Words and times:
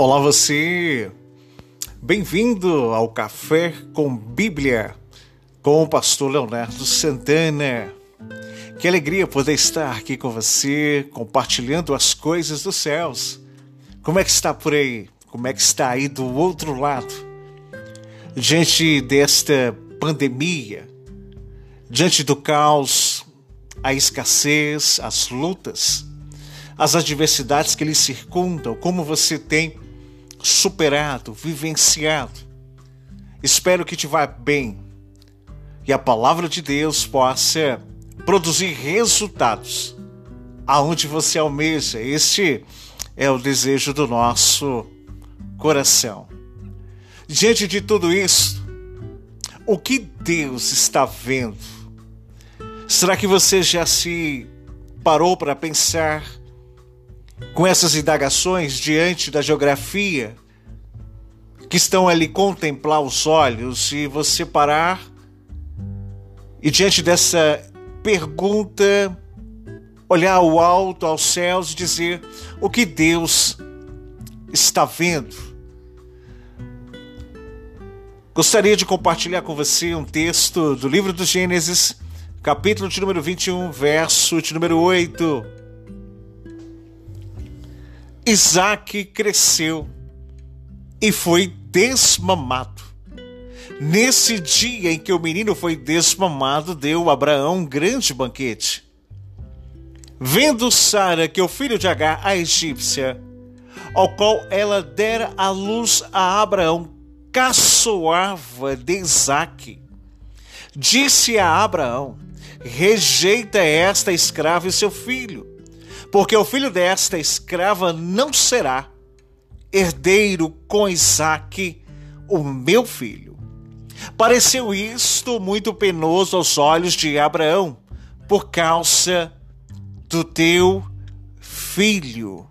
Olá 0.00 0.20
você, 0.20 1.10
bem-vindo 2.00 2.94
ao 2.94 3.08
Café 3.08 3.74
com 3.92 4.16
Bíblia 4.16 4.94
com 5.60 5.82
o 5.82 5.88
pastor 5.88 6.30
Leonardo 6.30 6.86
Santana. 6.86 7.92
Que 8.78 8.86
alegria 8.86 9.26
poder 9.26 9.54
estar 9.54 9.90
aqui 9.90 10.16
com 10.16 10.30
você, 10.30 11.04
compartilhando 11.12 11.92
as 11.94 12.14
coisas 12.14 12.62
dos 12.62 12.76
céus. 12.76 13.40
Como 14.00 14.20
é 14.20 14.24
que 14.24 14.30
está 14.30 14.54
por 14.54 14.72
aí? 14.72 15.08
Como 15.26 15.48
é 15.48 15.52
que 15.52 15.60
está 15.60 15.90
aí 15.90 16.06
do 16.06 16.32
outro 16.32 16.78
lado? 16.78 17.12
Diante 18.36 19.00
desta 19.00 19.76
pandemia, 19.98 20.88
diante 21.90 22.22
do 22.22 22.36
caos, 22.36 23.26
a 23.82 23.92
escassez, 23.92 25.00
as 25.02 25.28
lutas, 25.28 26.06
as 26.78 26.94
adversidades 26.94 27.74
que 27.74 27.82
lhe 27.82 27.96
circundam, 27.96 28.76
como 28.76 29.02
você 29.02 29.36
tem 29.36 29.87
superado, 30.42 31.32
vivenciado. 31.32 32.40
Espero 33.42 33.84
que 33.84 33.96
te 33.96 34.06
vá 34.06 34.26
bem 34.26 34.78
e 35.86 35.92
a 35.92 35.98
palavra 35.98 36.48
de 36.48 36.60
Deus 36.60 37.06
possa 37.06 37.80
produzir 38.26 38.74
resultados 38.74 39.96
aonde 40.66 41.06
você 41.06 41.38
almeja. 41.38 42.00
Este 42.00 42.62
é 43.16 43.30
o 43.30 43.38
desejo 43.38 43.94
do 43.94 44.06
nosso 44.06 44.86
coração. 45.56 46.28
Diante 47.26 47.66
de 47.66 47.80
tudo 47.80 48.12
isso, 48.12 48.62
o 49.66 49.78
que 49.78 49.98
Deus 49.98 50.72
está 50.72 51.06
vendo? 51.06 51.56
Será 52.86 53.16
que 53.16 53.26
você 53.26 53.62
já 53.62 53.86
se 53.86 54.46
parou 55.02 55.36
para 55.36 55.56
pensar 55.56 56.22
com 57.54 57.66
essas 57.66 57.94
indagações 57.94 58.74
diante 58.74 59.30
da 59.30 59.42
geografia 59.42 60.36
que 61.68 61.76
estão 61.76 62.08
ali 62.08 62.28
contemplar 62.28 63.00
os 63.00 63.26
olhos 63.26 63.92
e 63.92 64.06
você 64.06 64.44
parar 64.46 65.00
e 66.62 66.70
diante 66.70 67.02
dessa 67.02 67.62
pergunta 68.02 69.16
olhar 70.08 70.34
ao 70.34 70.58
alto, 70.58 71.04
aos 71.04 71.22
céus 71.22 71.72
e 71.72 71.76
dizer 71.76 72.22
o 72.60 72.70
que 72.70 72.86
Deus 72.86 73.58
está 74.52 74.84
vendo. 74.84 75.36
Gostaria 78.34 78.76
de 78.76 78.86
compartilhar 78.86 79.42
com 79.42 79.54
você 79.54 79.94
um 79.94 80.04
texto 80.04 80.74
do 80.76 80.88
livro 80.88 81.12
do 81.12 81.24
Gênesis, 81.24 81.96
capítulo 82.42 82.88
de 82.88 83.00
número 83.00 83.20
21, 83.20 83.70
verso 83.70 84.40
de 84.40 84.54
número 84.54 84.78
8 84.78 85.57
Isaac 88.28 89.06
cresceu 89.06 89.88
e 91.00 91.10
foi 91.10 91.46
desmamado. 91.46 92.82
Nesse 93.80 94.38
dia 94.38 94.92
em 94.92 94.98
que 94.98 95.14
o 95.14 95.18
menino 95.18 95.54
foi 95.54 95.74
desmamado, 95.74 96.74
deu 96.74 97.08
Abraão 97.08 97.56
um 97.56 97.64
grande 97.64 98.12
banquete. 98.12 98.84
Vendo 100.20 100.70
Sara 100.70 101.26
que 101.26 101.40
o 101.40 101.48
filho 101.48 101.78
de 101.78 101.88
Agar, 101.88 102.20
a 102.22 102.36
egípcia, 102.36 103.18
ao 103.94 104.10
qual 104.10 104.38
ela 104.50 104.82
dera 104.82 105.32
a 105.34 105.48
luz 105.48 106.02
a 106.12 106.42
Abraão, 106.42 106.90
caçoava 107.32 108.76
de 108.76 108.98
Isaac, 108.98 109.78
disse 110.76 111.38
a 111.38 111.64
Abraão: 111.64 112.18
Rejeita 112.62 113.58
esta 113.58 114.12
escrava 114.12 114.68
e 114.68 114.72
seu 114.72 114.90
filho 114.90 115.57
porque 116.10 116.36
o 116.36 116.44
filho 116.44 116.70
desta 116.70 117.18
escrava 117.18 117.92
não 117.92 118.32
será 118.32 118.88
herdeiro 119.72 120.50
com 120.66 120.88
Isaque, 120.88 121.82
o 122.28 122.42
meu 122.42 122.84
filho. 122.84 123.36
Pareceu 124.16 124.72
isto 124.72 125.38
muito 125.40 125.74
penoso 125.74 126.36
aos 126.36 126.56
olhos 126.56 126.94
de 126.94 127.18
Abraão, 127.18 127.78
por 128.26 128.50
causa 128.50 129.32
do 130.08 130.24
teu 130.24 130.84
filho. 131.40 132.46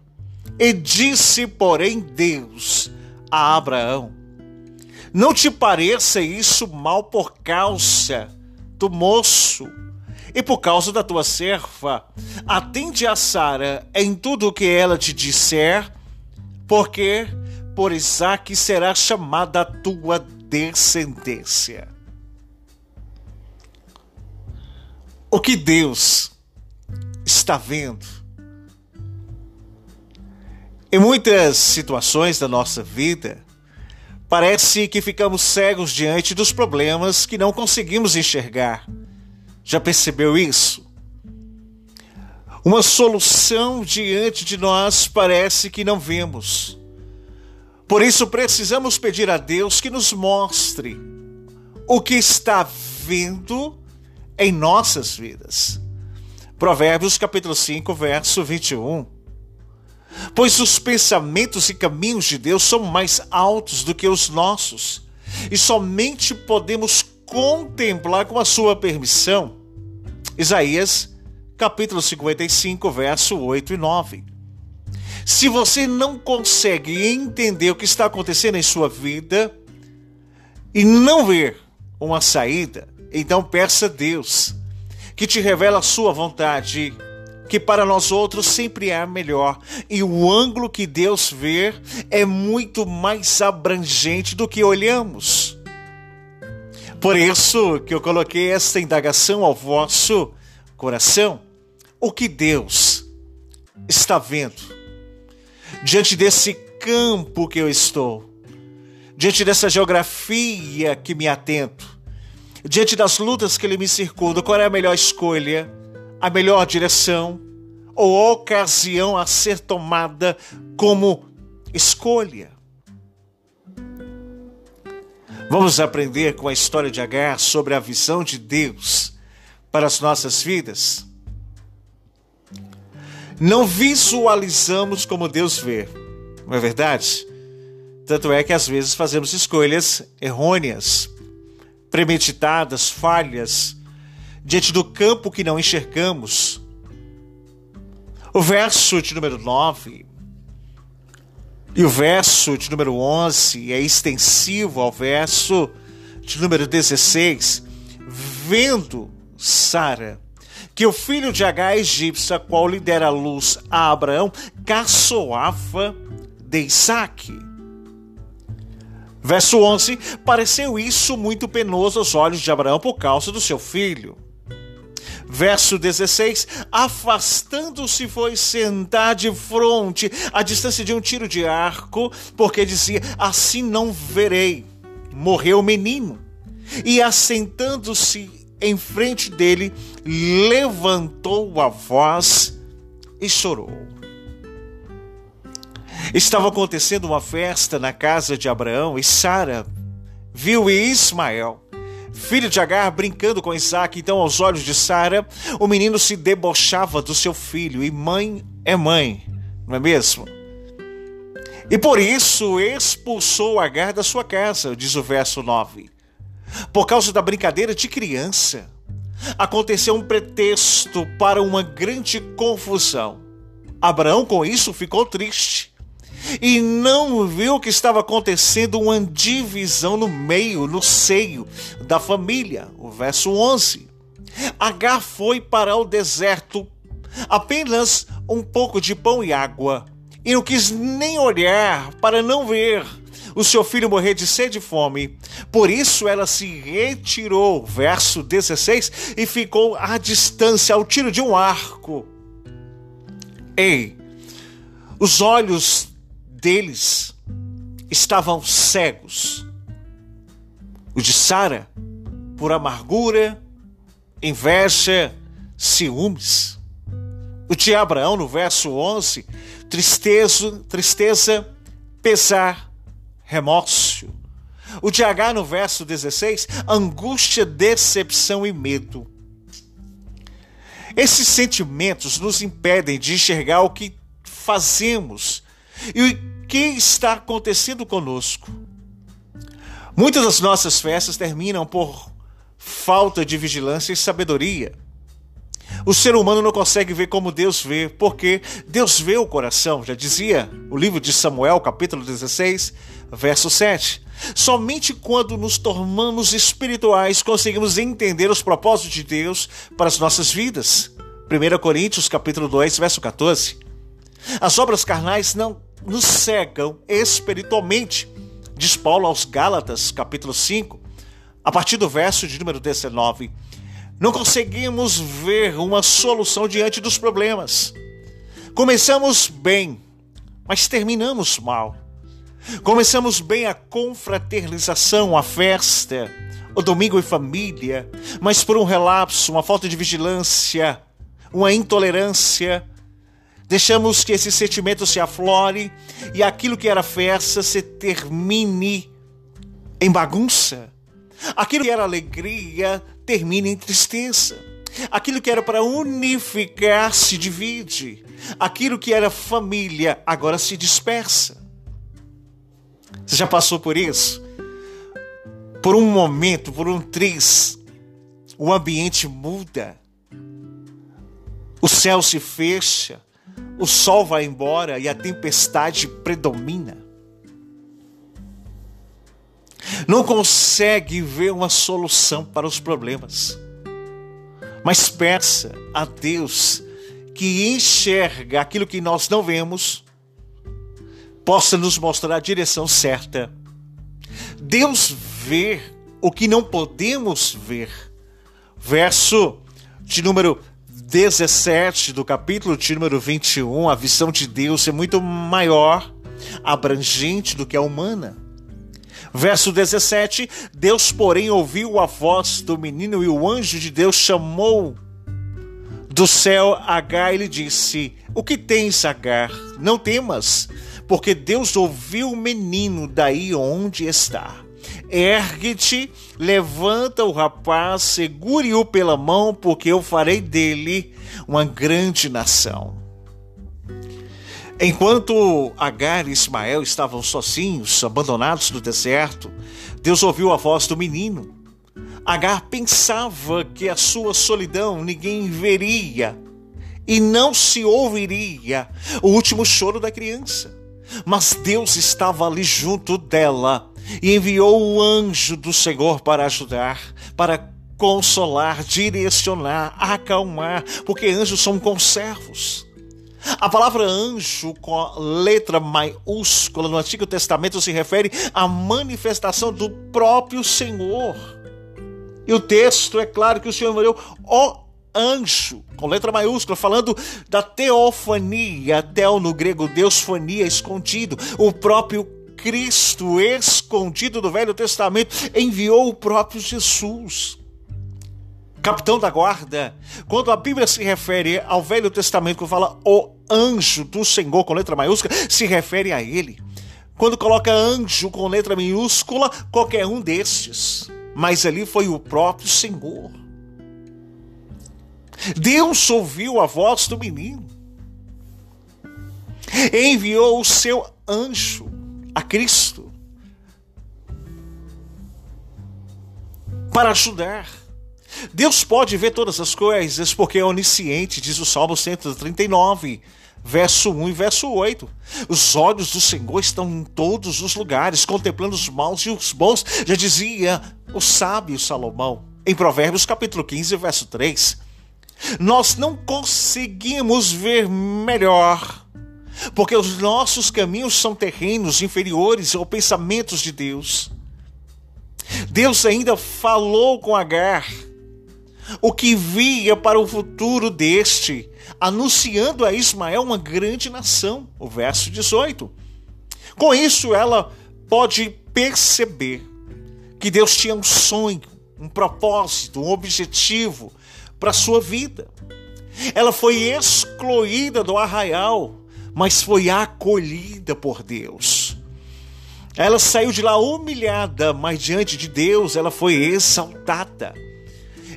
E 0.59 0.73
disse, 0.73 1.47
porém, 1.47 1.99
Deus 1.99 2.91
a 3.31 3.55
Abraão: 3.55 4.11
Não 5.13 5.33
te 5.33 5.51
pareça 5.51 6.19
isso 6.19 6.67
mal 6.67 7.03
por 7.03 7.33
causa 7.43 8.27
do 8.77 8.89
moço 8.89 9.67
e 10.37 10.43
por 10.43 10.59
causa 10.59 10.91
da 10.91 11.03
tua 11.03 11.23
serva. 11.23 12.05
Atende 12.45 13.07
a 13.07 13.15
Sara 13.15 13.87
em 13.91 14.13
tudo 14.13 14.49
o 14.49 14.53
que 14.53 14.65
ela 14.65 14.95
te 14.95 15.11
disser, 15.11 15.91
porque 16.67 17.27
por 17.75 17.91
Isaac 17.91 18.55
será 18.55 18.93
chamada 18.93 19.61
a 19.61 19.65
tua 19.65 20.19
descendência. 20.19 21.87
O 25.31 25.39
que 25.39 25.55
Deus 25.55 26.31
está 27.25 27.57
vendo? 27.57 28.05
Em 30.91 30.99
muitas 30.99 31.57
situações 31.57 32.37
da 32.37 32.47
nossa 32.47 32.83
vida, 32.83 33.43
parece 34.29 34.87
que 34.87 35.01
ficamos 35.01 35.41
cegos 35.41 35.91
diante 35.91 36.35
dos 36.35 36.51
problemas 36.51 37.25
que 37.25 37.39
não 37.39 37.51
conseguimos 37.51 38.15
enxergar 38.15 38.85
já 39.67 39.81
percebeu 39.81 40.37
isso? 40.37 40.87
Uma 42.63 42.81
solução 42.81 43.83
diante 43.83 44.45
de 44.45 44.55
nós 44.55 45.09
parece 45.09 45.69
que 45.69 45.83
não 45.83 45.99
vemos. 45.99 46.79
Por 47.85 48.01
isso 48.01 48.27
precisamos 48.27 48.97
pedir 48.97 49.29
a 49.29 49.35
Deus 49.35 49.81
que 49.81 49.89
nos 49.89 50.13
mostre 50.13 50.97
o 51.85 51.99
que 51.99 52.13
está 52.13 52.65
vendo 53.03 53.77
em 54.37 54.53
nossas 54.53 55.17
vidas. 55.17 55.81
Provérbios 56.57 57.17
capítulo 57.17 57.53
5, 57.53 57.93
verso 57.93 58.45
21. 58.45 59.05
Pois 60.33 60.61
os 60.61 60.79
pensamentos 60.79 61.67
e 61.67 61.73
caminhos 61.73 62.23
de 62.23 62.37
Deus 62.37 62.63
são 62.63 62.83
mais 62.83 63.19
altos 63.29 63.83
do 63.83 63.93
que 63.93 64.07
os 64.07 64.29
nossos, 64.29 65.05
e 65.51 65.57
somente 65.57 66.33
podemos 66.33 67.03
contemplar 67.27 68.25
com 68.25 68.39
a 68.39 68.45
sua 68.45 68.75
permissão 68.75 69.57
Isaías, 70.37 71.15
capítulo 71.57 72.01
55, 72.01 72.91
verso 72.91 73.39
8 73.39 73.73
e 73.73 73.77
9. 73.77 74.23
Se 75.25 75.49
você 75.49 75.87
não 75.87 76.17
consegue 76.17 77.07
entender 77.07 77.71
o 77.71 77.75
que 77.75 77.85
está 77.85 78.05
acontecendo 78.05 78.55
em 78.55 78.61
sua 78.61 78.87
vida 78.87 79.53
e 80.73 80.85
não 80.85 81.25
ver 81.25 81.57
uma 81.99 82.21
saída, 82.21 82.87
então 83.11 83.43
peça 83.43 83.87
a 83.87 83.89
Deus 83.89 84.55
que 85.15 85.25
te 85.25 85.39
revela 85.39 85.79
a 85.79 85.81
sua 85.81 86.13
vontade, 86.13 86.93
que 87.49 87.59
para 87.59 87.83
nós 87.83 88.11
outros 88.11 88.45
sempre 88.45 88.91
é 88.91 89.03
melhor. 89.07 89.57
E 89.89 90.03
o 90.03 90.31
ângulo 90.31 90.69
que 90.69 90.85
Deus 90.85 91.31
vê 91.31 91.73
é 92.11 92.23
muito 92.23 92.85
mais 92.85 93.41
abrangente 93.41 94.35
do 94.35 94.47
que 94.47 94.63
olhamos. 94.63 95.56
Por 96.99 97.15
isso 97.15 97.79
que 97.81 97.93
eu 97.93 98.01
coloquei 98.01 98.51
esta 98.51 98.79
indagação 98.79 99.43
ao 99.43 99.53
vosso 99.53 100.33
coração. 100.75 101.39
O 101.99 102.11
que 102.11 102.27
Deus 102.27 103.05
está 103.87 104.17
vendo 104.17 104.61
diante 105.83 106.15
desse 106.15 106.53
campo 106.79 107.47
que 107.47 107.59
eu 107.59 107.69
estou, 107.69 108.27
diante 109.15 109.45
dessa 109.45 109.69
geografia 109.69 110.95
que 110.95 111.13
me 111.13 111.27
atento, 111.27 111.99
diante 112.63 112.95
das 112.95 113.19
lutas 113.19 113.57
que 113.57 113.65
ele 113.65 113.77
me 113.77 113.87
circunda, 113.87 114.41
qual 114.41 114.59
é 114.59 114.65
a 114.65 114.69
melhor 114.69 114.93
escolha, 114.93 115.71
a 116.19 116.29
melhor 116.29 116.65
direção 116.65 117.39
ou 117.95 118.31
ocasião 118.31 119.17
a 119.17 119.25
ser 119.25 119.59
tomada 119.59 120.35
como 120.75 121.25
escolha? 121.73 122.56
Vamos 125.49 125.79
aprender 125.79 126.35
com 126.35 126.49
a 126.49 126.53
história 126.53 126.91
de 126.91 126.99
Agar 126.99 127.39
sobre 127.39 127.73
a 127.73 127.79
visão 127.79 128.21
de 128.21 128.37
Deus 128.37 129.13
para 129.71 129.87
as 129.87 130.01
nossas 130.01 130.43
vidas. 130.43 131.07
Não 133.39 133.65
visualizamos 133.65 135.05
como 135.05 135.29
Deus 135.29 135.57
vê, 135.57 135.87
não 136.45 136.53
é 136.53 136.59
verdade? 136.59 137.25
Tanto 138.05 138.29
é 138.31 138.43
que 138.43 138.51
às 138.51 138.67
vezes 138.67 138.93
fazemos 138.93 139.31
escolhas 139.31 140.03
errôneas, 140.19 141.09
premeditadas, 141.89 142.89
falhas, 142.89 143.77
diante 144.43 144.73
do 144.73 144.83
campo 144.83 145.31
que 145.31 145.45
não 145.45 145.57
enxergamos. 145.57 146.61
O 148.33 148.41
verso 148.41 149.01
de 149.01 149.13
número 149.13 149.37
9 149.37 150.05
e 151.77 151.85
o 151.85 151.89
verso 151.89 152.57
de 152.57 152.71
número 152.71 152.95
11 152.95 153.71
é 153.71 153.79
extensivo 153.79 154.81
ao 154.81 154.91
verso 154.91 155.69
de 156.21 156.41
número 156.41 156.65
16. 156.65 157.63
Vendo 158.47 159.11
Sara 159.37 160.19
que 160.73 160.87
o 160.87 160.91
filho 160.91 161.31
de 161.31 161.43
H 161.43 161.77
egípcia, 161.77 162.39
qual 162.39 162.67
lhe 162.67 162.79
dera 162.79 163.09
luz 163.09 163.59
a 163.69 163.91
Abraão, 163.91 164.31
caçoava 164.65 165.95
de 166.41 166.61
Isaac. 166.61 167.39
Verso 169.21 169.59
11: 169.59 169.97
Pareceu 170.25 170.79
isso 170.79 171.15
muito 171.15 171.47
penoso 171.47 171.99
aos 171.99 172.15
olhos 172.15 172.41
de 172.41 172.49
Abraão 172.49 172.79
por 172.79 172.95
causa 172.95 173.31
do 173.31 173.39
seu 173.39 173.59
filho. 173.59 174.17
Verso 175.29 175.77
16: 175.77 176.47
Afastando-se, 176.71 178.07
foi 178.07 178.35
sentar 178.35 179.13
de 179.13 179.33
fronte, 179.33 180.11
à 180.31 180.41
distância 180.41 180.85
de 180.85 180.93
um 180.93 181.01
tiro 181.01 181.27
de 181.27 181.45
arco, 181.45 182.11
porque 182.35 182.65
dizia: 182.65 183.01
Assim 183.17 183.61
não 183.61 183.91
verei. 183.91 184.65
Morreu 185.11 185.59
o 185.59 185.63
menino. 185.63 186.19
E 186.85 187.01
assentando-se 187.01 188.29
em 188.59 188.77
frente 188.77 189.29
dele, 189.29 189.73
levantou 190.05 191.59
a 191.61 191.67
voz 191.67 192.57
e 193.19 193.29
chorou. 193.29 193.87
Estava 196.13 196.47
acontecendo 196.47 197.05
uma 197.05 197.21
festa 197.21 197.77
na 197.77 197.91
casa 197.91 198.37
de 198.37 198.47
Abraão 198.47 198.97
e 198.97 199.03
Sara 199.03 199.65
viu 200.33 200.69
Ismael, 200.69 201.66
filho 202.17 202.49
de 202.49 202.59
Agar, 202.59 202.89
brincando 202.91 203.41
com 203.41 203.53
Isaac. 203.53 203.99
Então, 203.99 204.17
aos 204.17 204.41
olhos 204.41 204.63
de 204.63 204.73
Sara, 204.73 205.25
o 205.59 205.67
menino 205.67 205.97
se 205.97 206.15
debochava 206.15 207.01
do 207.01 207.15
seu 207.15 207.33
filho, 207.33 207.83
e 207.83 207.91
mãe 207.91 208.43
é 208.65 208.75
mãe, 208.75 209.23
não 209.67 209.75
é 209.75 209.79
mesmo? 209.79 210.25
E 211.69 211.77
por 211.77 211.99
isso 211.99 212.59
expulsou 212.59 213.59
Agar 213.59 213.93
da 213.93 214.03
sua 214.03 214.23
casa, 214.23 214.75
diz 214.75 214.95
o 214.95 215.03
verso 215.03 215.43
9. 215.43 215.89
Por 216.73 216.85
causa 216.85 217.13
da 217.13 217.21
brincadeira 217.21 217.75
de 217.75 217.87
criança, 217.87 218.69
aconteceu 219.37 219.95
um 219.95 220.01
pretexto 220.01 221.05
para 221.17 221.41
uma 221.41 221.61
grande 221.61 222.19
confusão. 222.35 223.21
Abraão, 223.81 224.25
com 224.25 224.45
isso, 224.45 224.73
ficou 224.73 225.05
triste 225.05 225.66
e 226.41 226.59
não 226.61 227.27
viu 227.27 227.59
que 227.59 227.69
estava 227.69 227.99
acontecendo 227.99 228.79
uma 228.79 228.99
divisão 228.99 229.97
no 229.97 230.07
meio, 230.07 230.67
no 230.67 230.81
seio 230.81 231.47
da 231.81 231.99
família. 231.99 232.67
O 232.77 232.89
verso 232.89 233.31
11. 233.31 233.87
Agar 234.59 235.01
foi 235.01 235.41
para 235.41 235.75
o 235.75 235.83
deserto, 235.83 236.67
apenas 237.27 238.05
um 238.29 238.43
pouco 238.43 238.79
de 238.79 238.93
pão 238.93 239.23
e 239.23 239.33
água, 239.33 239.85
e 240.23 240.33
não 240.33 240.41
quis 240.43 240.69
nem 240.69 241.17
olhar 241.17 241.93
para 241.95 242.21
não 242.21 242.45
ver 242.45 242.85
o 243.33 243.43
seu 243.43 243.63
filho 243.63 243.89
morrer 243.89 244.15
de 244.15 244.25
sede 244.25 244.57
e 244.57 244.61
fome. 244.61 245.17
Por 245.51 245.69
isso 245.69 246.07
ela 246.07 246.25
se 246.25 246.45
retirou, 246.45 247.63
verso 247.65 248.23
16, 248.23 249.13
e 249.15 249.25
ficou 249.25 249.75
à 249.75 249.97
distância, 249.97 250.73
ao 250.73 250.83
tiro 250.83 251.11
de 251.11 251.21
um 251.21 251.35
arco. 251.35 252.05
Ei, 253.55 253.95
os 254.99 255.21
olhos 255.21 255.86
deles 256.41 257.15
estavam 257.89 258.43
cegos. 258.43 259.45
O 260.93 261.01
de 261.01 261.13
Sara, 261.13 261.69
por 262.37 262.51
amargura, 262.51 263.41
inveja, 264.21 265.13
ciúmes. 265.57 266.57
O 267.49 267.55
de 267.55 267.73
Abraão, 267.73 268.17
no 268.17 268.27
verso 268.27 268.71
11, 268.71 269.25
tristeza, 269.69 270.63
tristeza, 270.67 271.47
pesar, 272.01 272.71
remorso. 273.23 274.09
O 274.81 274.91
de 274.91 275.03
H, 275.03 275.33
no 275.33 275.45
verso 275.45 275.85
16, 275.85 276.47
angústia, 276.67 277.45
decepção 277.45 278.45
e 278.45 278.51
medo. 278.51 279.07
Esses 280.95 281.27
sentimentos 281.27 282.19
nos 282.19 282.41
impedem 282.41 282.99
de 282.99 283.13
enxergar 283.13 283.61
o 283.61 283.69
que 283.69 283.95
fazemos 284.23 285.43
e 285.93 286.03
o 286.03 286.47
que 286.47 286.57
está 286.57 287.13
acontecendo 287.13 287.85
conosco? 287.85 288.49
Muitas 289.95 290.23
das 290.23 290.39
nossas 290.39 290.79
festas 290.79 291.17
terminam 291.17 291.65
por 291.65 292.11
falta 292.57 293.25
de 293.25 293.37
vigilância 293.37 293.93
e 293.93 293.97
sabedoria. 293.97 294.73
O 295.85 295.93
ser 295.93 296.15
humano 296.15 296.41
não 296.41 296.51
consegue 296.51 296.93
ver 296.93 297.07
como 297.07 297.31
Deus 297.31 297.63
vê, 297.63 297.89
porque 297.89 298.41
Deus 298.67 298.99
vê 298.99 299.17
o 299.17 299.25
coração, 299.25 299.83
já 299.83 299.93
dizia 299.93 300.49
o 300.69 300.77
livro 300.77 300.99
de 300.99 301.11
Samuel, 301.11 301.59
capítulo 301.59 302.03
16, 302.03 302.73
verso 303.11 303.49
7. 303.49 304.05
Somente 304.35 304.93
quando 304.93 305.37
nos 305.37 305.57
tornamos 305.57 306.33
espirituais 306.33 307.21
conseguimos 307.21 307.77
entender 307.77 308.29
os 308.29 308.41
propósitos 308.41 308.93
de 308.93 309.03
Deus 309.03 309.49
para 309.77 309.87
as 309.87 309.99
nossas 309.99 310.31
vidas. 310.31 310.91
1 311.29 311.57
Coríntios, 311.59 312.07
capítulo 312.09 312.47
2, 312.47 312.79
verso 312.79 313.01
14. 313.01 313.57
As 314.41 314.57
obras 314.59 314.83
carnais 314.83 315.35
não 315.35 315.61
nos 315.85 316.05
cegam 316.05 316.79
espiritualmente, 316.87 318.07
diz 318.55 318.75
Paulo 318.75 319.07
aos 319.07 319.25
Gálatas, 319.25 319.91
capítulo 319.91 320.33
5, 320.33 320.79
a 321.43 321.51
partir 321.51 321.77
do 321.77 321.87
verso 321.87 322.27
de 322.27 322.39
número 322.39 322.59
19. 322.59 323.31
Não 323.99 324.11
conseguimos 324.11 324.99
ver 324.99 325.57
uma 325.57 325.81
solução 325.81 326.47
diante 326.47 326.79
dos 326.79 326.97
problemas. 326.97 327.73
Começamos 328.53 329.27
bem, 329.27 329.79
mas 330.47 330.67
terminamos 330.67 331.39
mal. 331.39 331.75
Começamos 332.63 333.19
bem 333.19 333.45
a 333.45 333.53
confraternização, 333.53 335.17
a 335.17 335.23
festa, 335.23 336.11
o 336.55 336.61
domingo 336.61 336.97
em 336.97 337.01
família, 337.01 337.89
mas 338.21 338.43
por 338.43 338.57
um 338.57 338.63
relapso, 338.63 339.31
uma 339.31 339.43
falta 339.43 339.67
de 339.67 339.75
vigilância, 339.75 340.81
uma 341.31 341.51
intolerância, 341.53 342.67
Deixamos 343.47 344.03
que 344.03 344.11
esse 344.11 344.29
sentimento 344.29 344.85
se 344.85 344.99
aflore 344.99 345.71
e 346.13 346.21
aquilo 346.21 346.57
que 346.57 346.67
era 346.67 346.83
festa 346.83 347.41
se 347.41 347.61
termine 347.61 348.91
em 349.79 349.89
bagunça. 349.89 350.69
Aquilo 351.33 351.63
que 351.63 351.69
era 351.69 351.83
alegria 351.83 352.83
termina 353.05 353.47
em 353.47 353.55
tristeza. 353.55 354.37
Aquilo 354.91 355.21
que 355.21 355.31
era 355.31 355.41
para 355.41 355.63
unificar 355.63 356.93
se 356.93 357.17
divide. 357.17 358.03
Aquilo 358.37 358.77
que 358.77 358.93
era 358.93 359.09
família 359.09 360.03
agora 360.05 360.37
se 360.37 360.57
dispersa. 360.57 361.41
Você 363.05 363.15
já 363.15 363.27
passou 363.27 363.61
por 363.61 363.77
isso? 363.77 364.21
Por 365.63 365.73
um 365.73 365.89
momento, 365.89 366.51
por 366.51 366.67
um 366.67 366.81
triz, 366.81 367.57
o 368.37 368.51
ambiente 368.51 369.07
muda. 369.07 369.79
O 371.61 371.69
céu 371.69 372.01
se 372.01 372.19
fecha 372.19 373.01
o 373.57 373.65
sol 373.65 374.05
vai 374.05 374.23
embora 374.23 374.79
e 374.79 374.87
a 374.87 374.95
tempestade 374.95 375.87
predomina. 375.87 376.77
Não 379.87 380.03
consegue 380.03 381.01
ver 381.01 381.31
uma 381.31 381.49
solução 381.49 382.23
para 382.23 382.47
os 382.47 382.59
problemas. 382.59 383.37
Mas 384.63 384.89
peça 384.89 385.53
a 385.73 385.85
Deus 385.85 386.63
que 387.15 387.47
enxerga 387.49 388.41
aquilo 388.41 388.67
que 388.67 388.79
nós 388.79 389.09
não 389.09 389.23
vemos, 389.23 389.83
possa 391.25 391.57
nos 391.57 391.77
mostrar 391.77 392.15
a 392.15 392.19
direção 392.19 392.67
certa. 392.67 393.31
Deus 394.39 394.89
vê 394.91 395.59
o 395.99 396.11
que 396.11 396.27
não 396.27 396.43
podemos 396.43 397.33
ver. 397.33 397.69
Verso 398.55 399.39
de 399.81 400.01
número 400.01 400.41
17 400.87 401.91
do 401.91 402.05
capítulo 402.05 402.55
de 402.55 402.73
número 402.73 402.97
21, 402.97 403.69
a 403.69 403.75
visão 403.75 404.09
de 404.09 404.25
Deus 404.25 404.65
é 404.69 404.71
muito 404.71 405.01
maior, 405.01 405.93
abrangente 406.41 407.35
do 407.35 407.45
que 407.45 407.57
a 407.57 407.61
humana. 407.61 408.15
Verso 409.13 409.51
17: 409.51 410.29
Deus, 410.53 410.89
porém, 410.89 411.29
ouviu 411.29 411.77
a 411.77 411.85
voz 411.85 412.39
do 412.39 412.57
menino 412.57 413.03
e 413.03 413.07
o 413.09 413.29
anjo 413.29 413.59
de 413.59 413.69
Deus 413.69 413.97
chamou 413.97 414.75
do 415.89 416.07
céu 416.07 416.55
Agar 416.55 417.13
e 417.13 417.17
lhe 417.17 417.27
disse: 417.27 417.93
O 418.15 418.23
que 418.23 418.37
tens, 418.37 418.85
Agar? 418.85 419.29
Não 419.59 419.77
temas, 419.77 420.47
porque 420.87 421.13
Deus 421.13 421.57
ouviu 421.57 422.11
o 422.11 422.15
menino 422.15 422.87
daí 422.87 423.35
onde 423.35 423.85
está. 423.85 424.46
Ergue-te, 424.89 425.91
levanta 426.17 427.03
o 427.03 427.11
rapaz, 427.11 427.81
segure-o 427.83 428.63
pela 428.63 428.95
mão, 428.95 429.33
porque 429.33 429.69
eu 429.69 429.81
farei 429.81 430.21
dele 430.21 430.93
uma 431.27 431.43
grande 431.43 432.09
nação. 432.09 432.77
Enquanto 434.59 435.51
Agar 435.57 436.07
e 436.07 436.11
Ismael 436.11 436.63
estavam 436.63 437.03
sozinhos, 437.03 437.83
abandonados 437.83 438.49
no 438.49 438.59
deserto, 438.59 439.29
Deus 439.81 440.01
ouviu 440.01 440.31
a 440.31 440.37
voz 440.37 440.65
do 440.65 440.75
menino. 440.75 441.35
Agar 442.03 442.47
pensava 442.49 443.43
que 443.43 443.69
a 443.69 443.75
sua 443.75 444.13
solidão 444.13 444.83
ninguém 444.83 445.29
veria 445.29 446.17
e 446.87 446.99
não 446.99 447.33
se 447.33 447.65
ouviria 447.65 448.67
o 449.03 449.09
último 449.09 449.45
choro 449.45 449.79
da 449.79 449.91
criança. 449.91 450.57
Mas 451.05 451.33
Deus 451.43 451.75
estava 451.75 452.25
ali 452.25 452.43
junto 452.43 452.97
dela 452.97 453.66
e 454.01 454.15
enviou 454.15 454.61
o 454.61 454.81
anjo 454.81 455.35
do 455.37 455.53
Senhor 455.53 456.01
para 456.01 456.25
ajudar, 456.25 456.79
para 457.15 457.51
consolar, 457.77 458.63
direcionar, 458.63 459.75
acalmar, 459.77 460.63
porque 460.85 461.07
anjos 461.07 461.39
são 461.39 461.59
conservos. 461.59 462.65
A 463.39 463.49
palavra 463.49 463.83
anjo 463.83 464.53
com 464.61 464.79
a 464.79 464.97
letra 464.97 465.59
maiúscula 465.59 466.69
no 466.69 466.77
Antigo 466.77 467.05
Testamento 467.05 467.59
se 467.59 467.71
refere 467.71 468.11
à 468.33 468.47
manifestação 468.47 469.51
do 469.51 469.69
próprio 469.69 470.43
Senhor. 470.43 471.15
E 472.25 472.33
o 472.33 472.39
texto 472.39 472.99
é 472.99 473.05
claro 473.05 473.39
que 473.39 473.49
o 473.49 473.53
Senhor 473.53 473.71
enviou 473.71 473.97
o 474.23 474.67
anjo, 474.95 475.63
com 475.75 475.87
letra 475.87 476.11
maiúscula, 476.11 476.55
falando 476.55 476.95
da 477.29 477.41
teofania, 477.41 478.81
tel 478.81 479.19
no 479.19 479.33
grego, 479.33 479.67
deusfania, 479.67 480.45
escondido. 480.45 481.17
O 481.37 481.51
próprio 481.51 482.03
Cristo, 482.37 483.19
escondido 483.19 484.21
do 484.21 484.31
Velho 484.31 484.53
Testamento, 484.53 485.15
enviou 485.35 485.89
o 485.89 485.93
próprio 485.93 486.39
Jesus 486.39 487.37
capitão 488.67 488.99
da 488.99 489.09
guarda. 489.09 489.73
Quando 490.09 490.29
a 490.29 490.35
Bíblia 490.35 490.67
se 490.67 490.83
refere 490.83 491.39
ao 491.47 491.63
Velho 491.63 491.89
Testamento, 491.89 492.39
que 492.39 492.49
fala 492.49 492.77
o 492.83 493.11
anjo 493.29 493.85
do 493.85 494.03
Senhor 494.03 494.43
com 494.43 494.53
letra 494.53 494.75
maiúscula, 494.75 495.13
se 495.29 495.45
refere 495.45 495.93
a 495.93 496.03
ele. 496.03 496.37
Quando 496.97 497.17
coloca 497.17 497.49
anjo 497.49 498.11
com 498.11 498.27
letra 498.27 498.57
minúscula, 498.57 499.29
qualquer 499.51 499.85
um 499.85 500.01
destes. 500.01 500.89
Mas 501.15 501.45
ali 501.45 501.65
foi 501.65 501.87
o 501.87 501.97
próprio 501.97 502.49
Senhor. 502.49 503.09
Deus 505.37 505.89
ouviu 505.89 506.41
a 506.41 506.45
voz 506.45 506.89
do 506.89 506.97
menino. 506.97 507.47
Enviou 509.73 510.41
o 510.41 510.45
seu 510.45 510.85
anjo 511.07 511.66
a 512.17 512.21
Cristo 512.23 512.91
para 516.73 516.89
ajudar 516.89 517.47
Deus 518.33 518.63
pode 518.63 518.97
ver 518.97 519.11
todas 519.11 519.39
as 519.39 519.53
coisas 519.53 520.15
porque 520.15 520.39
é 520.39 520.43
onisciente, 520.43 521.21
diz 521.21 521.37
o 521.37 521.45
Salmo 521.45 521.77
139, 521.77 523.01
verso 523.43 523.91
1 523.91 524.09
e 524.09 524.11
verso 524.13 524.51
8. 524.51 524.89
Os 525.29 525.55
olhos 525.55 525.91
do 525.91 526.01
Senhor 526.01 526.39
estão 526.39 526.67
em 526.67 526.83
todos 526.83 527.39
os 527.43 527.55
lugares, 527.55 528.03
contemplando 528.03 528.55
os 528.55 528.67
maus 528.67 529.01
e 529.01 529.11
os 529.11 529.31
bons, 529.31 529.63
já 529.85 529.95
dizia 529.95 530.59
o 530.95 530.99
sábio 530.99 531.59
Salomão, 531.59 532.25
em 532.47 532.55
Provérbios 532.55 533.05
capítulo 533.05 533.43
15, 533.43 533.75
verso 533.75 534.07
3. 534.07 534.57
Nós 535.39 535.75
não 535.75 535.95
conseguimos 535.95 537.31
ver 537.31 537.69
melhor, 537.69 538.86
porque 539.53 539.75
os 539.75 539.97
nossos 539.97 540.49
caminhos 540.49 540.95
são 540.95 541.13
terrenos 541.13 541.81
inferiores 541.81 542.55
aos 542.55 542.67
pensamentos 542.67 543.41
de 543.41 543.51
Deus. 543.51 544.11
Deus 545.49 545.85
ainda 545.85 546.15
falou 546.15 546.99
com 546.99 547.15
Agar 547.15 547.67
o 548.81 548.91
que 548.91 549.15
via 549.15 549.75
para 549.75 549.99
o 549.99 550.07
futuro 550.07 550.69
deste, 550.69 551.49
anunciando 551.79 552.65
a 552.65 552.73
Ismael 552.73 553.21
uma 553.21 553.37
grande 553.37 553.89
nação. 553.89 554.47
O 554.59 554.67
verso 554.67 555.09
18. 555.09 555.71
Com 556.57 556.73
isso, 556.73 557.13
ela 557.13 557.51
pode 557.87 558.29
perceber 558.53 559.47
que 560.19 560.31
Deus 560.31 560.55
tinha 560.55 560.75
um 560.75 560.83
sonho, 560.83 561.41
um 561.79 561.87
propósito, 561.87 562.81
um 562.81 562.89
objetivo 562.89 563.93
para 564.39 564.51
sua 564.51 564.81
vida. 564.81 565.27
Ela 566.13 566.31
foi 566.31 566.55
excluída 566.63 567.83
do 567.83 567.97
arraial, 567.97 568.75
mas 569.17 569.41
foi 569.41 569.67
acolhida 569.67 570.75
por 570.75 571.01
Deus. 571.01 571.75
Ela 572.75 572.99
saiu 572.99 573.31
de 573.31 573.41
lá 573.41 573.57
humilhada, 573.57 574.53
mas 574.53 574.79
diante 574.79 575.17
de 575.17 575.27
Deus 575.27 575.75
ela 575.75 575.89
foi 575.89 576.13
exaltada. 576.13 577.33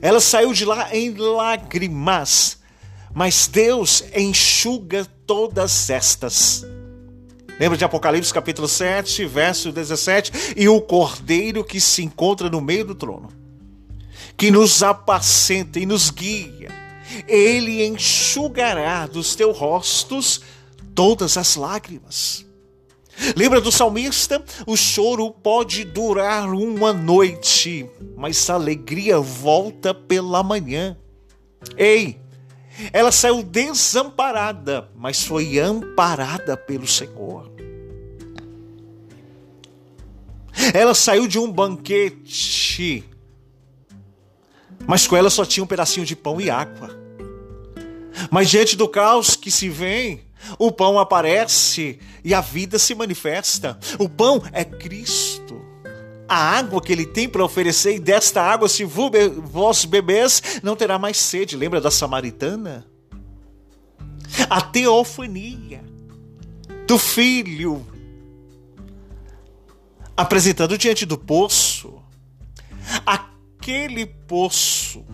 Ela 0.03 0.21
saiu 0.21 0.53
de 0.53 0.67
lá 0.67 0.95
em 0.95 1.15
lágrimas, 1.15 2.59
mas 3.15 3.47
Deus 3.47 4.05
enxuga 4.15 5.07
todas 5.27 5.89
estas. 5.89 6.67
Lembra 7.59 7.79
de 7.79 7.85
Apocalipse 7.87 8.35
capítulo 8.35 8.69
7, 8.69 9.25
verso 9.25 9.73
17? 9.73 10.53
E 10.55 10.69
o 10.69 10.83
cordeiro 10.83 11.65
que 11.65 11.81
se 11.81 12.03
encontra 12.03 12.51
no 12.51 12.61
meio 12.61 12.85
do 12.85 12.95
trono, 12.95 13.31
que 14.37 14.51
nos 14.51 14.83
apacenta 14.83 15.81
e 15.81 15.87
nos 15.87 16.11
guia, 16.11 16.69
ele 17.27 17.87
enxugará 17.87 19.07
dos 19.07 19.35
teus 19.35 19.57
rostos 19.57 20.43
todas 21.01 21.39
as 21.39 21.57
lágrimas. 21.57 22.45
Lembra 23.35 23.59
do 23.59 23.73
salmista? 23.73 24.45
O 24.67 24.77
choro 24.77 25.31
pode 25.31 25.83
durar 25.83 26.53
uma 26.53 26.93
noite, 26.93 27.89
mas 28.19 28.51
a 28.51 28.55
alegria 28.55 29.19
volta 29.19 29.95
pela 29.95 30.43
manhã. 30.43 30.99
Ei, 31.75 32.21
ela 32.93 33.11
saiu 33.11 33.43
desamparada, 33.43 34.91
mas 34.95 35.25
foi 35.25 35.59
amparada 35.59 36.55
pelo 36.55 36.87
Senhor. 36.87 37.51
Ela 40.75 40.93
saiu 40.93 41.27
de 41.27 41.39
um 41.39 41.51
banquete, 41.51 43.03
mas 44.87 45.07
com 45.07 45.17
ela 45.17 45.31
só 45.31 45.47
tinha 45.47 45.65
um 45.65 45.67
pedacinho 45.67 46.05
de 46.05 46.15
pão 46.15 46.39
e 46.39 46.51
água. 46.51 46.91
Mas 48.31 48.51
diante 48.51 48.77
do 48.77 48.87
caos 48.87 49.35
que 49.35 49.51
se 49.51 49.71
vem, 49.71 50.29
o 50.59 50.71
pão 50.73 50.99
aparece 50.99 51.99
e 52.25 52.35
a 52.35 52.41
vida 52.41 52.79
se 52.79 52.95
manifesta. 52.95 53.79
O 53.99 54.09
pão 54.09 54.43
é 54.53 54.65
Cristo. 54.65 55.61
A 56.29 56.59
água 56.59 56.81
que 56.81 56.93
ele 56.93 57.07
tem 57.07 57.29
para 57.29 57.45
oferecer, 57.45 57.97
e 57.97 57.99
desta 57.99 58.41
água, 58.41 58.69
se 58.69 58.85
vós 58.85 59.85
bebês, 59.85 60.61
não 60.63 60.77
terá 60.77 60.99
mais 60.99 61.17
sede. 61.17 61.57
Lembra 61.57 61.81
da 61.81 61.91
samaritana? 61.91 62.87
A 64.49 64.61
teofania 64.61 65.83
do 66.87 66.99
filho 66.99 67.85
apresentando 70.17 70.77
diante 70.77 71.07
do 71.07 71.17
poço. 71.17 72.01
Aquele 73.07 74.07
poço. 74.07 75.05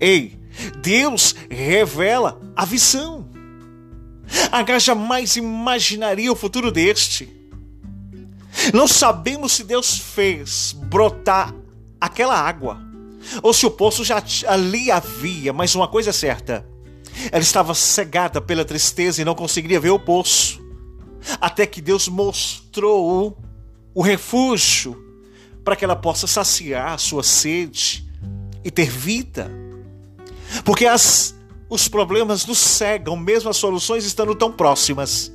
Ei, 0.00 0.38
Deus 0.82 1.34
revela 1.50 2.40
a 2.54 2.64
visão. 2.64 3.31
H 4.50 4.78
jamais 4.78 5.36
imaginaria 5.36 6.32
o 6.32 6.36
futuro 6.36 6.70
deste. 6.70 7.28
Não 8.72 8.86
sabemos 8.86 9.52
se 9.52 9.64
Deus 9.64 9.98
fez 9.98 10.72
brotar 10.72 11.54
aquela 12.00 12.36
água 12.38 12.80
ou 13.42 13.52
se 13.52 13.64
o 13.64 13.70
poço 13.70 14.04
já 14.04 14.22
ali 14.46 14.90
havia, 14.90 15.52
mas 15.52 15.74
uma 15.74 15.88
coisa 15.88 16.10
é 16.10 16.12
certa: 16.12 16.66
ela 17.30 17.42
estava 17.42 17.74
cegada 17.74 18.40
pela 18.40 18.64
tristeza 18.64 19.22
e 19.22 19.24
não 19.24 19.34
conseguiria 19.34 19.80
ver 19.80 19.90
o 19.90 19.98
poço. 19.98 20.60
Até 21.40 21.66
que 21.66 21.80
Deus 21.80 22.08
mostrou 22.08 23.38
o 23.94 24.02
refúgio 24.02 25.00
para 25.64 25.76
que 25.76 25.84
ela 25.84 25.94
possa 25.94 26.26
saciar 26.26 26.92
a 26.92 26.98
sua 26.98 27.22
sede 27.22 28.04
e 28.64 28.70
ter 28.70 28.90
vida. 28.90 29.50
Porque 30.64 30.86
as 30.86 31.34
os 31.72 31.88
problemas 31.88 32.44
nos 32.44 32.58
cegam, 32.58 33.16
mesmo 33.16 33.48
as 33.48 33.56
soluções 33.56 34.04
estando 34.04 34.34
tão 34.34 34.52
próximas. 34.52 35.32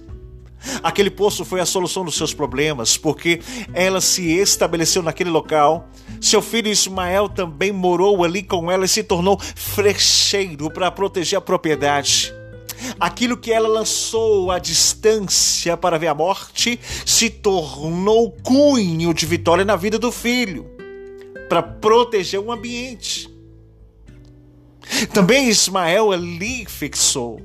Aquele 0.84 1.10
poço 1.10 1.44
foi 1.44 1.60
a 1.60 1.66
solução 1.66 2.06
dos 2.06 2.14
seus 2.14 2.32
problemas, 2.32 2.96
porque 2.96 3.42
ela 3.74 4.00
se 4.00 4.34
estabeleceu 4.38 5.02
naquele 5.02 5.32
local. 5.32 5.90
Seu 6.22 6.40
filho 6.40 6.68
Ismael 6.68 7.28
também 7.28 7.72
morou 7.72 8.24
ali 8.24 8.44
com 8.44 8.70
ela 8.70 8.86
e 8.86 8.88
se 8.88 9.02
tornou 9.02 9.40
frecheiro 9.40 10.70
para 10.70 10.92
proteger 10.92 11.40
a 11.40 11.42
propriedade. 11.42 12.32
Aquilo 13.00 13.36
que 13.36 13.52
ela 13.52 13.68
lançou 13.68 14.52
à 14.52 14.60
distância 14.60 15.76
para 15.76 15.98
ver 15.98 16.08
a 16.08 16.14
morte 16.14 16.80
se 17.04 17.32
tornou 17.32 18.32
cunho 18.44 19.12
de 19.12 19.26
vitória 19.26 19.66
na 19.66 19.76
vida 19.76 19.98
do 19.98 20.12
filho, 20.12 20.70
para 21.50 21.64
proteger 21.64 22.40
o 22.40 22.52
ambiente. 22.52 23.37
Também 25.14 25.50
Ismael 25.50 26.12
ali 26.12 26.66
fixou, 26.66 27.42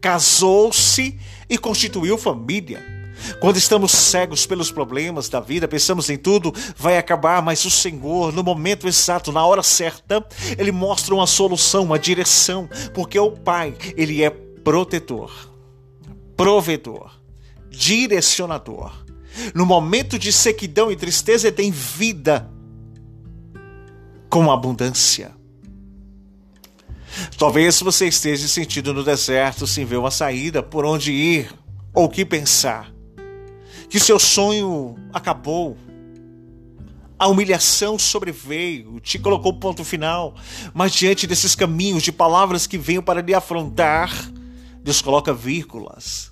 casou-se 0.00 1.18
e 1.48 1.58
constituiu 1.58 2.18
família. 2.18 2.96
Quando 3.40 3.56
estamos 3.56 3.92
cegos 3.92 4.46
pelos 4.46 4.70
problemas 4.70 5.28
da 5.28 5.40
vida, 5.40 5.66
pensamos 5.66 6.10
em 6.10 6.16
tudo 6.16 6.54
vai 6.76 6.98
acabar, 6.98 7.42
mas 7.42 7.64
o 7.64 7.70
Senhor, 7.70 8.32
no 8.32 8.42
momento 8.42 8.86
exato, 8.86 9.32
na 9.32 9.44
hora 9.44 9.62
certa, 9.62 10.24
ele 10.58 10.70
mostra 10.70 11.14
uma 11.14 11.26
solução, 11.26 11.84
uma 11.84 11.98
direção, 11.98 12.68
porque 12.94 13.18
o 13.18 13.32
Pai, 13.32 13.74
ele 13.96 14.22
é 14.22 14.30
protetor, 14.30 15.50
provedor, 16.36 17.10
direcionador. 17.70 18.92
No 19.54 19.66
momento 19.66 20.18
de 20.18 20.32
sequidão 20.32 20.90
e 20.90 20.96
tristeza, 20.96 21.48
ele 21.48 21.56
tem 21.56 21.70
vida 21.70 22.50
com 24.28 24.50
abundância. 24.50 25.35
Talvez 27.38 27.80
você 27.80 28.08
esteja 28.08 28.46
sentindo 28.48 28.92
no 28.92 29.04
deserto 29.04 29.66
sem 29.66 29.84
ver 29.84 29.96
uma 29.96 30.10
saída, 30.10 30.62
por 30.62 30.84
onde 30.84 31.12
ir 31.12 31.52
ou 31.92 32.04
o 32.04 32.08
que 32.08 32.24
pensar. 32.24 32.92
Que 33.88 34.00
seu 34.00 34.18
sonho 34.18 34.96
acabou. 35.12 35.76
A 37.18 37.28
humilhação 37.28 37.98
sobreveio, 37.98 39.00
te 39.00 39.18
colocou 39.18 39.54
ponto 39.54 39.82
final, 39.82 40.34
mas 40.74 40.92
diante 40.92 41.26
desses 41.26 41.54
caminhos 41.54 42.02
de 42.02 42.12
palavras 42.12 42.66
que 42.66 42.76
venham 42.76 43.02
para 43.02 43.22
lhe 43.22 43.32
afrontar, 43.32 44.12
Deus 44.82 45.00
coloca 45.00 45.32
vírgulas 45.32 46.30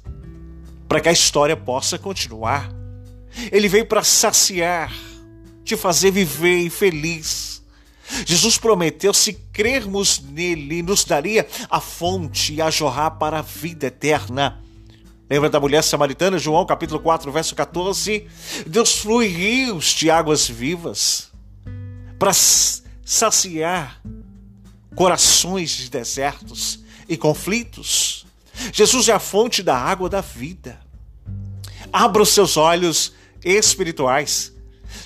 para 0.89 1.01
que 1.01 1.09
a 1.09 1.13
história 1.13 1.57
possa 1.57 1.99
continuar. 1.99 2.71
Ele 3.51 3.69
veio 3.69 3.87
para 3.87 4.05
saciar, 4.05 4.93
te 5.65 5.77
fazer 5.77 6.11
viver 6.11 6.71
feliz. 6.71 7.54
Jesus 8.25 8.59
prometeu, 8.59 9.15
se 9.15 9.33
crermos 9.53 10.21
nele, 10.21 10.83
nos 10.83 11.05
daria 11.05 11.47
a 11.71 11.81
fonte 11.81 12.61
a 12.61 12.71
jorrar 12.71 13.13
para 13.13 13.39
a 13.39 13.43
vida 13.43 13.87
eterna. 13.87 14.63
Lembra 15.29 15.49
da 15.49 15.59
mulher 15.59 15.83
samaritana, 15.83 16.39
João 16.39 16.67
capítulo 16.67 17.01
4, 17.01 17.33
verso 17.33 17.55
14? 17.55 18.27
Deus 18.67 18.99
flui 18.99 19.27
rios 19.27 19.87
de 19.87 20.11
águas 20.11 20.47
vivas 20.47 21.31
para 22.19 22.33
saciar 22.33 24.01
corações 24.95 25.71
de 25.71 25.91
desertos 25.91 26.81
e 27.09 27.17
conflitos. 27.17 28.27
Jesus 28.73 29.09
é 29.09 29.13
a 29.13 29.19
fonte 29.19 29.63
da 29.63 29.77
água 29.77 30.09
da 30.09 30.21
vida. 30.21 30.81
Abra 31.93 32.23
os 32.23 32.29
seus 32.31 32.57
olhos 32.57 33.13
espirituais. 33.45 34.54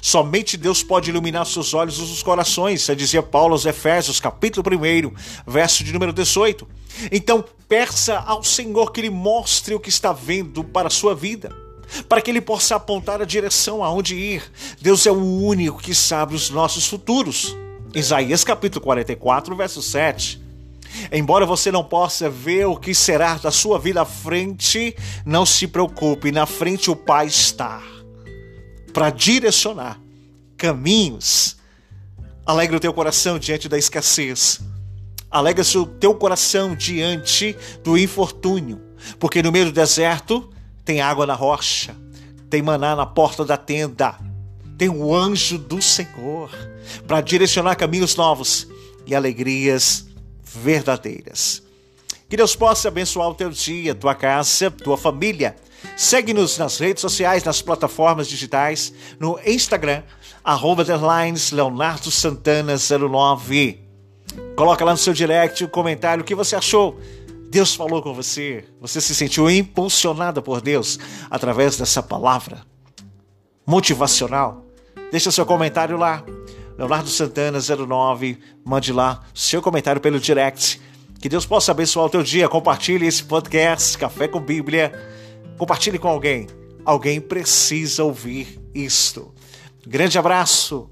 Somente 0.00 0.56
Deus 0.56 0.82
pode 0.82 1.10
iluminar 1.10 1.44
seus 1.46 1.74
olhos 1.74 1.98
e 1.98 2.02
os 2.02 2.22
corações, 2.22 2.84
já 2.84 2.94
dizia 2.94 3.22
Paulo 3.22 3.52
aos 3.52 3.66
Efésios, 3.66 4.20
capítulo 4.20 4.64
1, 4.76 5.12
verso 5.46 5.82
de 5.82 5.92
número 5.92 6.12
18. 6.12 6.66
Então, 7.10 7.44
peça 7.68 8.18
ao 8.18 8.42
Senhor 8.42 8.92
que 8.92 9.02
lhe 9.02 9.10
mostre 9.10 9.74
o 9.74 9.80
que 9.80 9.88
está 9.88 10.12
vendo 10.12 10.62
para 10.64 10.88
a 10.88 10.90
sua 10.90 11.14
vida, 11.14 11.54
para 12.08 12.20
que 12.20 12.30
ele 12.30 12.40
possa 12.40 12.76
apontar 12.76 13.20
a 13.20 13.24
direção 13.24 13.82
aonde 13.82 14.14
ir. 14.14 14.42
Deus 14.80 15.06
é 15.06 15.10
o 15.10 15.22
único 15.22 15.82
que 15.82 15.94
sabe 15.94 16.34
os 16.34 16.50
nossos 16.50 16.86
futuros. 16.86 17.56
Isaías 17.94 18.44
capítulo 18.44 18.84
44, 18.84 19.56
verso 19.56 19.82
7. 19.82 20.48
Embora 21.12 21.44
você 21.44 21.70
não 21.70 21.84
possa 21.84 22.30
ver 22.30 22.66
o 22.66 22.76
que 22.76 22.94
será 22.94 23.34
da 23.34 23.50
sua 23.50 23.78
vida 23.78 24.02
à 24.02 24.04
frente, 24.04 24.96
não 25.24 25.44
se 25.44 25.66
preocupe, 25.66 26.32
na 26.32 26.46
frente 26.46 26.90
o 26.90 26.96
Pai 26.96 27.26
está 27.26 27.82
para 28.92 29.10
direcionar 29.10 30.00
caminhos. 30.56 31.56
Alegra 32.44 32.76
o 32.76 32.80
teu 32.80 32.92
coração 32.92 33.38
diante 33.38 33.68
da 33.68 33.78
escassez. 33.78 34.60
Alegra-se 35.30 35.76
o 35.76 35.84
teu 35.84 36.14
coração 36.14 36.74
diante 36.74 37.56
do 37.84 37.98
infortúnio, 37.98 38.80
porque 39.18 39.42
no 39.42 39.52
meio 39.52 39.66
do 39.66 39.72
deserto 39.72 40.50
tem 40.84 41.02
água 41.02 41.26
na 41.26 41.34
rocha, 41.34 41.94
tem 42.48 42.62
maná 42.62 42.96
na 42.96 43.04
porta 43.04 43.44
da 43.44 43.58
tenda, 43.58 44.18
tem 44.78 44.88
o 44.88 45.14
anjo 45.14 45.58
do 45.58 45.82
Senhor 45.82 46.50
para 47.06 47.20
direcionar 47.20 47.76
caminhos 47.76 48.16
novos 48.16 48.66
e 49.06 49.14
alegrias 49.14 50.06
verdadeiras. 50.42 51.62
Que 52.28 52.36
Deus 52.36 52.54
possa 52.54 52.88
abençoar 52.88 53.28
o 53.28 53.34
teu 53.34 53.50
dia, 53.50 53.94
tua 53.94 54.14
casa, 54.14 54.70
tua 54.70 54.96
família. 54.96 55.56
Segue-nos 55.96 56.58
nas 56.58 56.78
redes 56.78 57.00
sociais, 57.00 57.44
nas 57.44 57.62
plataformas 57.62 58.28
digitais, 58.28 58.92
no 59.18 59.38
Instagram, 59.44 60.02
arroba 60.44 60.84
Leonardo 61.52 62.10
Santana 62.10 62.74
09. 62.76 63.80
Coloca 64.56 64.84
lá 64.84 64.92
no 64.92 64.98
seu 64.98 65.12
direct 65.12 65.62
o 65.64 65.66
um 65.66 65.70
comentário 65.70 66.22
o 66.22 66.24
que 66.24 66.34
você 66.34 66.56
achou. 66.56 66.98
Deus 67.50 67.74
falou 67.74 68.02
com 68.02 68.12
você, 68.12 68.64
você 68.80 69.00
se 69.00 69.14
sentiu 69.14 69.50
impulsionada 69.50 70.42
por 70.42 70.60
Deus 70.60 70.98
através 71.30 71.76
dessa 71.76 72.02
palavra 72.02 72.62
motivacional. 73.66 74.64
Deixa 75.10 75.30
seu 75.30 75.44
comentário 75.44 75.96
lá. 75.96 76.24
Leonardo 76.78 77.08
Santana 77.08 77.58
09, 77.58 78.38
mande 78.64 78.92
lá 78.92 79.22
seu 79.34 79.60
comentário 79.60 80.00
pelo 80.00 80.20
direct. 80.20 80.80
Que 81.20 81.28
Deus 81.28 81.44
possa 81.44 81.72
abençoar 81.72 82.06
o 82.06 82.10
teu 82.10 82.22
dia. 82.22 82.48
Compartilhe 82.48 83.06
esse 83.06 83.24
podcast, 83.24 83.98
Café 83.98 84.28
com 84.28 84.40
Bíblia. 84.40 84.92
Compartilhe 85.58 85.98
com 85.98 86.08
alguém. 86.08 86.46
Alguém 86.84 87.20
precisa 87.20 88.04
ouvir 88.04 88.58
isto. 88.72 89.34
Grande 89.84 90.16
abraço. 90.16 90.88